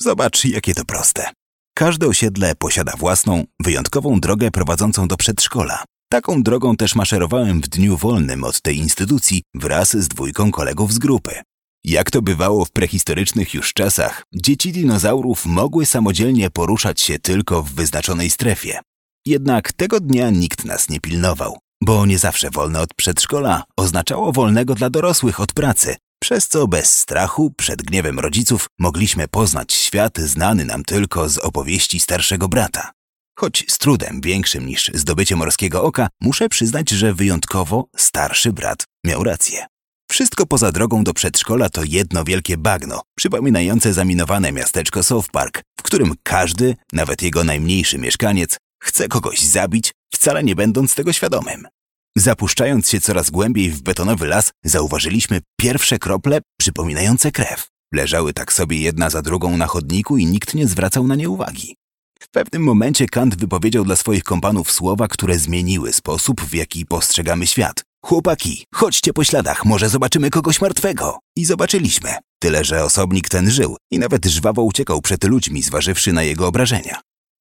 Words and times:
Zobacz, 0.00 0.44
jakie 0.44 0.74
to 0.74 0.84
proste. 0.84 1.30
Każde 1.74 2.06
osiedle 2.06 2.54
posiada 2.54 2.92
własną, 2.98 3.44
wyjątkową 3.60 4.20
drogę 4.20 4.50
prowadzącą 4.50 5.08
do 5.08 5.16
przedszkola. 5.16 5.84
Taką 6.10 6.42
drogą 6.42 6.76
też 6.76 6.94
maszerowałem 6.94 7.60
w 7.60 7.68
dniu 7.68 7.96
wolnym 7.96 8.44
od 8.44 8.60
tej 8.60 8.76
instytucji 8.76 9.42
wraz 9.54 9.96
z 9.96 10.08
dwójką 10.08 10.50
kolegów 10.50 10.92
z 10.92 10.98
grupy. 10.98 11.42
Jak 11.84 12.10
to 12.10 12.22
bywało 12.22 12.64
w 12.64 12.70
prehistorycznych 12.70 13.54
już 13.54 13.72
czasach, 13.72 14.22
dzieci 14.34 14.72
dinozaurów 14.72 15.46
mogły 15.46 15.86
samodzielnie 15.86 16.50
poruszać 16.50 17.00
się 17.00 17.18
tylko 17.18 17.62
w 17.62 17.72
wyznaczonej 17.72 18.30
strefie. 18.30 18.80
Jednak 19.26 19.72
tego 19.72 20.00
dnia 20.00 20.30
nikt 20.30 20.64
nas 20.64 20.88
nie 20.88 21.00
pilnował, 21.00 21.58
bo 21.82 22.06
nie 22.06 22.18
zawsze 22.18 22.50
wolne 22.50 22.80
od 22.80 22.94
przedszkola 22.94 23.64
oznaczało 23.76 24.32
wolnego 24.32 24.74
dla 24.74 24.90
dorosłych 24.90 25.40
od 25.40 25.52
pracy, 25.52 25.96
przez 26.20 26.48
co 26.48 26.68
bez 26.68 26.98
strachu 26.98 27.50
przed 27.50 27.82
gniewem 27.82 28.18
rodziców 28.18 28.66
mogliśmy 28.78 29.28
poznać 29.28 29.72
świat 29.72 30.18
znany 30.18 30.64
nam 30.64 30.84
tylko 30.84 31.28
z 31.28 31.38
opowieści 31.38 32.00
starszego 32.00 32.48
brata. 32.48 32.92
Choć 33.38 33.64
z 33.68 33.78
trudem 33.78 34.20
większym 34.20 34.66
niż 34.66 34.90
zdobycie 34.94 35.36
morskiego 35.36 35.82
oka, 35.82 36.08
muszę 36.20 36.48
przyznać, 36.48 36.90
że 36.90 37.14
wyjątkowo 37.14 37.88
starszy 37.96 38.52
brat 38.52 38.84
miał 39.04 39.24
rację. 39.24 39.66
Wszystko 40.10 40.46
poza 40.46 40.72
drogą 40.72 41.04
do 41.04 41.14
przedszkola 41.14 41.68
to 41.68 41.82
jedno 41.84 42.24
wielkie 42.24 42.56
bagno, 42.56 43.02
przypominające 43.16 43.92
zaminowane 43.92 44.52
miasteczko 44.52 45.02
South 45.02 45.30
Park, 45.30 45.62
w 45.80 45.82
którym 45.82 46.14
każdy, 46.22 46.76
nawet 46.92 47.22
jego 47.22 47.44
najmniejszy 47.44 47.98
mieszkaniec, 47.98 48.56
chce 48.82 49.08
kogoś 49.08 49.40
zabić, 49.40 49.92
wcale 50.14 50.44
nie 50.44 50.54
będąc 50.54 50.94
tego 50.94 51.12
świadomym. 51.12 51.68
Zapuszczając 52.18 52.88
się 52.88 53.00
coraz 53.00 53.30
głębiej 53.30 53.70
w 53.70 53.82
betonowy 53.82 54.26
las, 54.26 54.50
zauważyliśmy 54.64 55.40
pierwsze 55.60 55.98
krople 55.98 56.40
przypominające 56.60 57.32
krew. 57.32 57.68
Leżały 57.94 58.32
tak 58.32 58.52
sobie 58.52 58.78
jedna 58.78 59.10
za 59.10 59.22
drugą 59.22 59.56
na 59.56 59.66
chodniku 59.66 60.16
i 60.16 60.26
nikt 60.26 60.54
nie 60.54 60.66
zwracał 60.66 61.06
na 61.06 61.14
nie 61.14 61.28
uwagi. 61.28 61.76
W 62.20 62.30
pewnym 62.30 62.62
momencie 62.62 63.06
Kant 63.06 63.36
wypowiedział 63.36 63.84
dla 63.84 63.96
swoich 63.96 64.24
kompanów 64.24 64.72
słowa, 64.72 65.08
które 65.08 65.38
zmieniły 65.38 65.92
sposób, 65.92 66.40
w 66.40 66.54
jaki 66.54 66.86
postrzegamy 66.86 67.46
świat. 67.46 67.82
Chłopaki, 68.04 68.64
chodźcie 68.74 69.12
po 69.12 69.24
śladach, 69.24 69.64
może 69.64 69.88
zobaczymy 69.88 70.30
kogoś 70.30 70.60
martwego. 70.60 71.18
I 71.36 71.44
zobaczyliśmy. 71.44 72.14
Tyle, 72.42 72.64
że 72.64 72.84
osobnik 72.84 73.28
ten 73.28 73.50
żył 73.50 73.76
i 73.90 73.98
nawet 73.98 74.26
żwawo 74.26 74.62
uciekał 74.62 75.00
przed 75.00 75.24
ludźmi, 75.24 75.62
zważywszy 75.62 76.12
na 76.12 76.22
jego 76.22 76.46
obrażenia. 76.46 77.00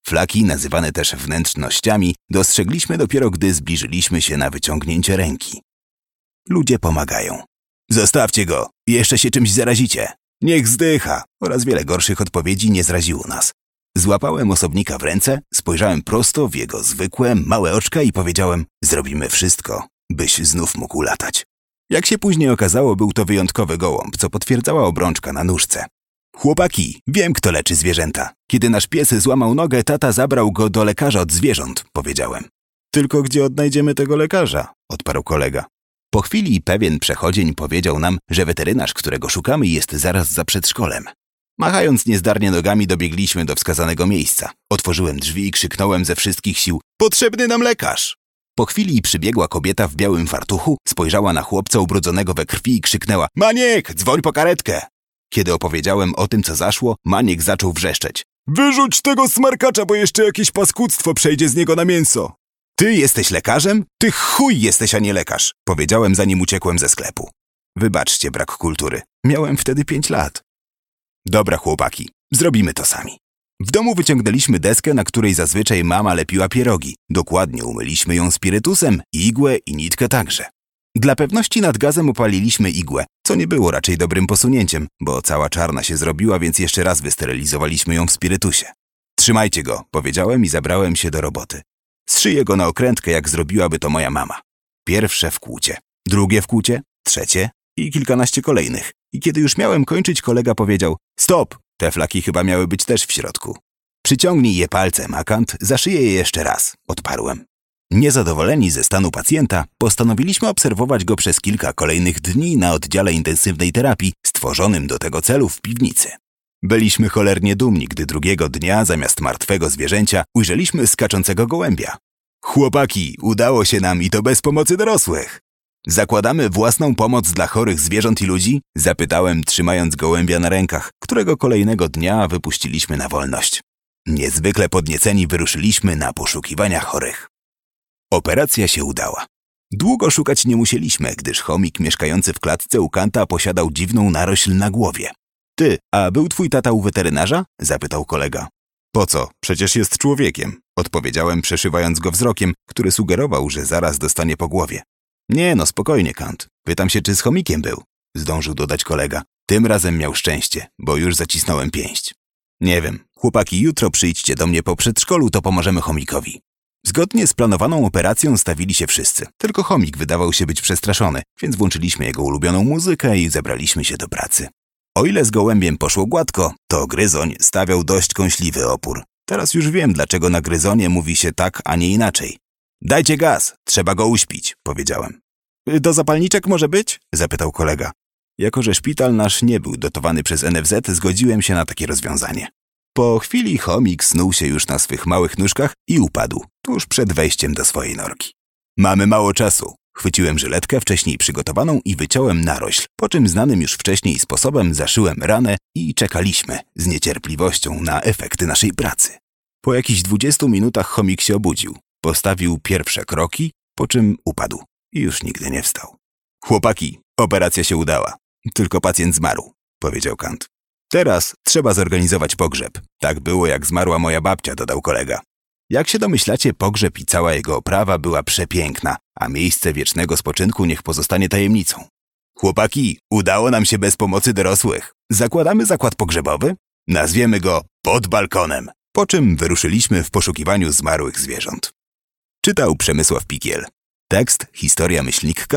Flaki, 0.09 0.44
nazywane 0.44 0.91
też 0.91 1.16
wnętrznościami, 1.16 2.16
dostrzegliśmy 2.30 2.97
dopiero, 2.97 3.30
gdy 3.31 3.53
zbliżyliśmy 3.53 4.22
się 4.22 4.38
na 4.38 4.49
wyciągnięcie 4.49 5.17
ręki. 5.17 5.61
Ludzie 6.49 6.80
pomagają. 6.80 7.44
Zostawcie 7.89 8.45
go, 8.45 8.69
jeszcze 8.88 9.17
się 9.17 9.30
czymś 9.30 9.52
zarazicie. 9.52 10.08
Niech 10.41 10.67
zdycha. 10.67 11.23
Oraz 11.41 11.66
wiele 11.66 11.86
gorszych 11.86 12.22
odpowiedzi 12.22 12.72
nie 12.72 12.83
zraziło 12.83 13.27
nas. 13.27 13.52
Złapałem 13.97 14.52
osobnika 14.52 14.97
w 14.97 15.03
ręce, 15.03 15.39
spojrzałem 15.53 16.02
prosto 16.02 16.47
w 16.47 16.55
jego 16.55 16.83
zwykłe, 16.83 17.36
małe 17.36 17.73
oczka 17.73 18.02
i 18.02 18.11
powiedziałem: 18.11 18.66
Zrobimy 18.83 19.30
wszystko, 19.30 19.88
byś 20.11 20.38
znów 20.38 20.75
mógł 20.75 21.02
latać. 21.02 21.45
Jak 21.89 22.05
się 22.05 22.17
później 22.17 22.49
okazało, 22.49 22.95
był 22.95 23.14
to 23.14 23.25
wyjątkowy 23.25 23.77
gołąb, 23.77 24.17
co 24.17 24.30
potwierdzała 24.30 24.83
obrączka 24.83 25.33
na 25.33 25.44
nóżce. 25.44 25.86
Chłopaki, 26.39 27.02
wiem 27.07 27.33
kto 27.33 27.52
leczy 27.52 27.75
zwierzęta. 27.75 28.33
Kiedy 28.52 28.69
nasz 28.69 28.88
pies 28.88 29.13
złamał 29.13 29.55
nogę, 29.55 29.83
tata 29.83 30.11
zabrał 30.11 30.52
go 30.52 30.69
do 30.69 30.83
lekarza 30.83 31.21
od 31.21 31.31
zwierząt, 31.31 31.85
powiedziałem. 31.93 32.43
Tylko 32.91 33.23
gdzie 33.23 33.45
odnajdziemy 33.45 33.95
tego 33.95 34.16
lekarza? 34.16 34.73
odparł 34.91 35.23
kolega. 35.23 35.65
Po 36.11 36.21
chwili 36.21 36.61
pewien 36.61 36.99
przechodzień 36.99 37.55
powiedział 37.55 37.99
nam, 37.99 38.17
że 38.30 38.45
weterynarz, 38.45 38.93
którego 38.93 39.30
szukamy, 39.30 39.67
jest 39.67 39.91
zaraz 39.91 40.31
za 40.31 40.45
przedszkolem. 40.45 41.05
Machając 41.59 42.05
niezdarnie 42.05 42.52
nogami, 42.52 42.88
dobiegliśmy 42.88 43.45
do 43.45 43.55
wskazanego 43.55 44.08
miejsca. 44.08 44.52
Otworzyłem 44.71 45.17
drzwi 45.17 45.47
i 45.47 45.52
krzyknąłem 45.52 46.05
ze 46.05 46.15
wszystkich 46.15 46.58
sił: 46.58 46.81
Potrzebny 46.97 47.47
nam 47.47 47.61
lekarz! 47.61 48.17
Po 48.55 48.65
chwili 48.65 49.02
przybiegła 49.02 49.47
kobieta 49.47 49.87
w 49.87 49.95
białym 49.95 50.27
fartuchu, 50.27 50.77
spojrzała 50.87 51.33
na 51.33 51.42
chłopca 51.42 51.80
ubrudzonego 51.80 52.33
we 52.33 52.45
krwi 52.45 52.77
i 52.77 52.81
krzyknęła: 52.81 53.27
Maniek, 53.36 53.93
dzwoń 53.93 54.21
po 54.21 54.33
karetkę! 54.33 54.81
Kiedy 55.33 55.54
opowiedziałem 55.54 56.15
o 56.15 56.27
tym, 56.27 56.43
co 56.43 56.55
zaszło, 56.55 56.95
Maniek 57.05 57.43
zaczął 57.43 57.73
wrzeszczeć. 57.73 58.23
Wyrzuć 58.48 59.02
tego 59.02 59.30
smarkacza, 59.30 59.86
bo 59.86 59.95
jeszcze 59.95 60.26
jakieś 60.26 60.52
paskudztwo 60.52 61.14
przejdzie 61.14 61.49
z 61.49 61.55
niego 61.55 61.76
na 61.76 61.86
mięso. 61.86 62.33
Ty 62.76 62.93
jesteś 62.93 63.32
lekarzem? 63.32 63.86
Ty 63.99 64.11
chuj 64.11 64.61
jesteś, 64.61 64.95
a 64.95 64.99
nie 64.99 65.14
lekarz, 65.14 65.54
powiedziałem 65.67 66.15
zanim 66.15 66.42
uciekłem 66.42 66.80
ze 66.80 66.89
sklepu. 66.89 67.30
Wybaczcie 67.77 68.32
brak 68.32 68.52
kultury. 68.52 69.02
Miałem 69.26 69.58
wtedy 69.58 69.86
pięć 69.86 70.10
lat. 70.10 70.42
Dobra, 71.26 71.58
chłopaki, 71.58 72.09
zrobimy 72.33 72.73
to 72.73 72.86
sami. 72.86 73.17
W 73.59 73.71
domu 73.71 73.95
wyciągnęliśmy 73.95 74.59
deskę, 74.59 74.94
na 74.94 75.04
której 75.04 75.33
zazwyczaj 75.33 75.83
mama 75.83 76.14
lepiła 76.14 76.49
pierogi. 76.49 76.95
Dokładnie 77.09 77.65
umyliśmy 77.65 78.15
ją 78.15 78.32
spirytusem, 78.32 79.02
igłę 79.14 79.58
i 79.58 79.76
nitkę 79.76 80.08
także. 80.08 80.45
Dla 80.99 81.15
pewności 81.15 81.61
nad 81.61 81.77
gazem 81.77 82.09
opaliliśmy 82.09 82.69
igłę, 82.69 83.05
co 83.23 83.35
nie 83.35 83.47
było 83.47 83.71
raczej 83.71 83.97
dobrym 83.97 84.27
posunięciem, 84.27 84.87
bo 85.02 85.21
cała 85.21 85.49
czarna 85.49 85.83
się 85.83 85.97
zrobiła, 85.97 86.39
więc 86.39 86.59
jeszcze 86.59 86.83
raz 86.83 87.02
wysterylizowaliśmy 87.02 87.95
ją 87.95 88.08
w 88.08 88.11
spirytusie. 88.11 88.65
Trzymajcie 89.19 89.63
go, 89.63 89.83
powiedziałem 89.91 90.45
i 90.45 90.47
zabrałem 90.47 90.95
się 90.95 91.11
do 91.11 91.21
roboty. 91.21 91.61
Zszyję 92.09 92.43
go 92.43 92.55
na 92.55 92.67
okrętkę, 92.67 93.11
jak 93.11 93.30
zrobiłaby 93.30 93.80
to 93.80 93.89
moja 93.89 94.09
mama. 94.09 94.41
Pierwsze 94.87 95.31
w 95.31 95.39
kłucie, 95.39 95.77
drugie 96.08 96.41
w 96.41 96.47
kłucie, 96.47 96.81
trzecie 97.05 97.49
i 97.77 97.91
kilkanaście 97.91 98.41
kolejnych. 98.41 98.91
I 99.14 99.19
kiedy 99.19 99.41
już 99.41 99.58
miałem 99.58 99.85
kończyć, 99.85 100.21
kolega 100.21 100.55
powiedział: 100.55 100.97
Stop! 101.19 101.58
Te 101.79 101.91
flaki 101.91 102.21
chyba 102.21 102.43
miały 102.43 102.67
być 102.67 102.85
też 102.85 103.05
w 103.05 103.11
środku. 103.11 103.58
Przyciągnij 104.05 104.55
je 104.55 104.67
palcem, 104.67 105.14
a 105.14 105.23
Kant 105.23 105.58
zaszyje 105.61 106.02
je 106.02 106.11
jeszcze 106.11 106.43
raz, 106.43 106.75
odparłem. 106.87 107.45
Niezadowoleni 107.92 108.71
ze 108.71 108.83
stanu 108.83 109.11
pacjenta, 109.11 109.65
postanowiliśmy 109.77 110.48
obserwować 110.48 111.05
go 111.05 111.15
przez 111.15 111.42
kilka 111.42 111.73
kolejnych 111.73 112.21
dni 112.21 112.58
na 112.58 112.73
oddziale 112.73 113.14
intensywnej 113.14 113.71
terapii 113.71 114.14
stworzonym 114.25 114.87
do 114.87 114.99
tego 114.99 115.21
celu 115.21 115.49
w 115.49 115.61
piwnicy. 115.61 116.09
Byliśmy 116.64 117.09
cholernie 117.09 117.55
dumni, 117.55 117.87
gdy 117.87 118.05
drugiego 118.05 118.49
dnia 118.49 118.86
zamiast 118.86 119.21
martwego 119.21 119.70
zwierzęcia 119.70 120.23
ujrzeliśmy 120.36 120.87
skaczącego 120.87 121.47
gołębia. 121.47 121.97
Chłopaki, 122.45 123.17
udało 123.21 123.65
się 123.65 123.80
nam 123.80 124.03
i 124.03 124.09
to 124.09 124.21
bez 124.21 124.42
pomocy 124.42 124.77
dorosłych. 124.77 125.39
Zakładamy 125.87 126.49
własną 126.49 126.95
pomoc 126.95 127.31
dla 127.31 127.47
chorych 127.47 127.80
zwierząt 127.80 128.21
i 128.21 128.25
ludzi? 128.25 128.62
Zapytałem, 128.77 129.44
trzymając 129.44 129.95
gołębia 129.95 130.39
na 130.39 130.50
rękach, 130.50 130.89
którego 131.00 131.38
kolejnego 131.38 131.89
dnia 131.89 132.27
wypuściliśmy 132.27 132.97
na 132.97 133.09
wolność. 133.09 133.62
Niezwykle 134.07 134.69
podnieceni 134.69 135.27
wyruszyliśmy 135.27 135.95
na 135.95 136.13
poszukiwania 136.13 136.80
chorych. 136.80 137.27
Operacja 138.12 138.68
się 138.68 138.84
udała. 138.84 139.25
Długo 139.72 140.12
szukać 140.12 140.45
nie 140.45 140.56
musieliśmy, 140.56 141.13
gdyż 141.18 141.42
chomik 141.42 141.80
mieszkający 141.80 142.34
w 142.34 142.40
klatce 142.40 142.81
u 142.81 142.90
Kanta 142.90 143.25
posiadał 143.25 143.72
dziwną 143.72 144.10
narośl 144.10 144.56
na 144.56 144.72
głowie. 144.72 145.12
Ty, 145.57 145.78
a 145.94 146.12
był 146.12 146.30
twój 146.30 146.50
tata 146.50 146.72
u 146.72 146.81
weterynarza? 146.81 147.45
zapytał 147.62 148.06
kolega. 148.06 148.48
Po 148.92 149.06
co? 149.06 149.30
Przecież 149.44 149.75
jest 149.75 149.98
człowiekiem, 149.98 150.62
odpowiedziałem, 150.78 151.42
przeszywając 151.42 152.00
go 152.00 152.12
wzrokiem, 152.12 152.54
który 152.69 152.92
sugerował, 152.92 153.50
że 153.50 153.66
zaraz 153.66 153.98
dostanie 153.98 154.38
po 154.38 154.48
głowie. 154.48 154.84
Nie 155.30 155.56
no, 155.56 155.66
spokojnie, 155.66 156.13
Kant. 156.13 156.48
Pytam 156.66 156.89
się, 156.89 157.01
czy 157.01 157.16
z 157.16 157.22
chomikiem 157.22 157.62
był. 157.62 157.84
Zdążył 158.16 158.54
dodać 158.54 158.84
kolega. 158.84 159.22
Tym 159.45 159.66
razem 159.66 159.98
miał 159.98 160.16
szczęście, 160.16 160.68
bo 160.80 160.98
już 160.98 161.16
zacisnąłem 161.16 161.72
pięść. 161.72 162.16
Nie 162.62 162.81
wiem. 162.81 163.00
Chłopaki, 163.19 163.60
jutro 163.60 163.92
przyjdźcie 163.92 164.36
do 164.36 164.48
mnie 164.48 164.63
po 164.63 164.75
przedszkolu, 164.75 165.30
to 165.30 165.42
pomożemy 165.42 165.81
chomikowi. 165.81 166.42
Zgodnie 166.88 167.27
z 167.27 167.33
planowaną 167.33 167.86
operacją 167.86 168.38
stawili 168.38 168.74
się 168.74 168.88
wszyscy. 168.88 169.25
Tylko 169.38 169.63
chomik 169.63 169.98
wydawał 169.98 170.33
się 170.33 170.45
być 170.45 170.62
przestraszony, 170.62 171.21
więc 171.42 171.56
włączyliśmy 171.56 172.06
jego 172.06 172.24
ulubioną 172.24 172.63
muzykę 172.63 173.18
i 173.18 173.30
zebraliśmy 173.30 173.86
się 173.86 173.98
do 173.98 174.07
pracy. 174.07 174.48
O 174.95 175.06
ile 175.06 175.25
z 175.25 175.31
gołębiem 175.31 175.77
poszło 175.77 176.06
gładko, 176.06 176.53
to 176.68 176.88
gryzoń 176.88 177.36
stawiał 177.42 177.83
dość 177.83 178.13
kąśliwy 178.13 178.67
opór. 178.67 179.03
Teraz 179.25 179.53
już 179.53 179.69
wiem, 179.69 179.94
dlaczego 179.94 180.29
na 180.29 180.41
gryzonie 180.41 180.89
mówi 180.89 181.15
się 181.15 181.31
tak, 181.31 181.62
a 181.65 181.75
nie 181.75 181.89
inaczej. 181.89 182.38
Dajcie 182.81 183.17
gaz, 183.17 183.56
trzeba 183.65 183.95
go 183.95 184.07
uśpić, 184.07 184.56
powiedziałem. 184.63 185.19
Do 185.67 185.94
zapalniczek 185.94 186.47
może 186.47 186.69
być? 186.69 187.00
zapytał 187.13 187.51
kolega. 187.51 187.91
Jako, 188.38 188.63
że 188.63 188.75
szpital 188.75 189.15
nasz 189.15 189.41
nie 189.41 189.59
był 189.59 189.77
dotowany 189.77 190.23
przez 190.23 190.44
NFZ, 190.44 190.73
zgodziłem 190.88 191.41
się 191.41 191.53
na 191.53 191.65
takie 191.65 191.85
rozwiązanie. 191.85 192.47
Po 192.97 193.19
chwili 193.19 193.57
chomik 193.57 194.03
snuł 194.03 194.33
się 194.33 194.47
już 194.47 194.67
na 194.67 194.79
swych 194.79 195.05
małych 195.05 195.38
nóżkach 195.38 195.73
i 195.88 195.99
upadł, 195.99 196.45
tuż 196.61 196.85
przed 196.85 197.13
wejściem 197.13 197.53
do 197.53 197.65
swojej 197.65 197.95
norki. 197.95 198.33
Mamy 198.77 199.07
mało 199.07 199.33
czasu. 199.33 199.75
Chwyciłem 199.97 200.39
żyletkę 200.39 200.81
wcześniej 200.81 201.17
przygotowaną 201.17 201.79
i 201.85 201.95
wyciąłem 201.95 202.41
narośl, 202.41 202.85
po 202.95 203.09
czym 203.09 203.27
znanym 203.27 203.61
już 203.61 203.73
wcześniej 203.73 204.19
sposobem 204.19 204.73
zaszyłem 204.73 205.17
ranę 205.21 205.57
i 205.75 205.94
czekaliśmy 205.94 206.59
z 206.75 206.88
niecierpliwością 206.88 207.81
na 207.81 208.01
efekty 208.01 208.47
naszej 208.47 208.73
pracy. 208.73 209.17
Po 209.61 209.73
jakichś 209.73 210.01
dwudziestu 210.01 210.50
minutach 210.50 210.88
chomik 210.88 211.21
się 211.21 211.35
obudził. 211.35 211.77
Postawił 212.01 212.59
pierwsze 212.63 213.05
kroki, 213.05 213.51
po 213.75 213.88
czym 213.88 214.17
upadł 214.25 214.63
i 214.93 215.00
już 215.00 215.23
nigdy 215.23 215.50
nie 215.50 215.63
wstał. 215.63 215.95
Chłopaki, 216.45 217.00
operacja 217.19 217.63
się 217.63 217.77
udała. 217.77 218.17
Tylko 218.53 218.81
pacjent 218.81 219.15
zmarł, 219.15 219.53
powiedział 219.79 220.15
Kant. 220.15 220.56
Teraz 220.92 221.36
trzeba 221.45 221.74
zorganizować 221.74 222.36
pogrzeb. 222.36 222.81
Tak 223.00 223.19
było, 223.19 223.48
jak 223.48 223.66
zmarła 223.66 224.00
moja 224.00 224.22
babcia, 224.22 224.56
dodał 224.56 224.81
kolega. 224.81 225.22
Jak 225.69 225.88
się 225.88 226.00
domyślacie, 226.00 226.54
pogrzeb 226.54 227.00
i 227.00 227.06
cała 227.06 227.34
jego 227.34 227.57
oprawa 227.57 227.98
była 227.98 228.24
przepiękna, 228.24 228.98
a 229.19 229.30
miejsce 229.30 229.74
wiecznego 229.74 230.18
spoczynku 230.18 230.66
niech 230.66 230.84
pozostanie 230.84 231.30
tajemnicą. 231.30 231.84
Chłopaki, 232.38 233.00
udało 233.12 233.51
nam 233.51 233.66
się 233.66 233.78
bez 233.78 233.98
pomocy 233.98 234.34
dorosłych. 234.34 234.94
Zakładamy 235.12 235.66
zakład 235.66 235.95
pogrzebowy? 235.95 236.56
Nazwiemy 236.88 237.39
go 237.39 237.62
pod 237.81 238.07
balkonem. 238.07 238.69
Po 238.92 239.06
czym 239.06 239.36
wyruszyliśmy 239.36 240.04
w 240.04 240.12
poszukiwaniu 240.12 240.72
zmarłych 240.72 241.19
zwierząt. 241.19 241.72
Czytał 242.42 242.75
Przemysław 242.75 243.25
Pikiel. 243.25 243.66
Tekst 244.10 244.45
historia 244.54 245.04
myślnik 245.04 245.48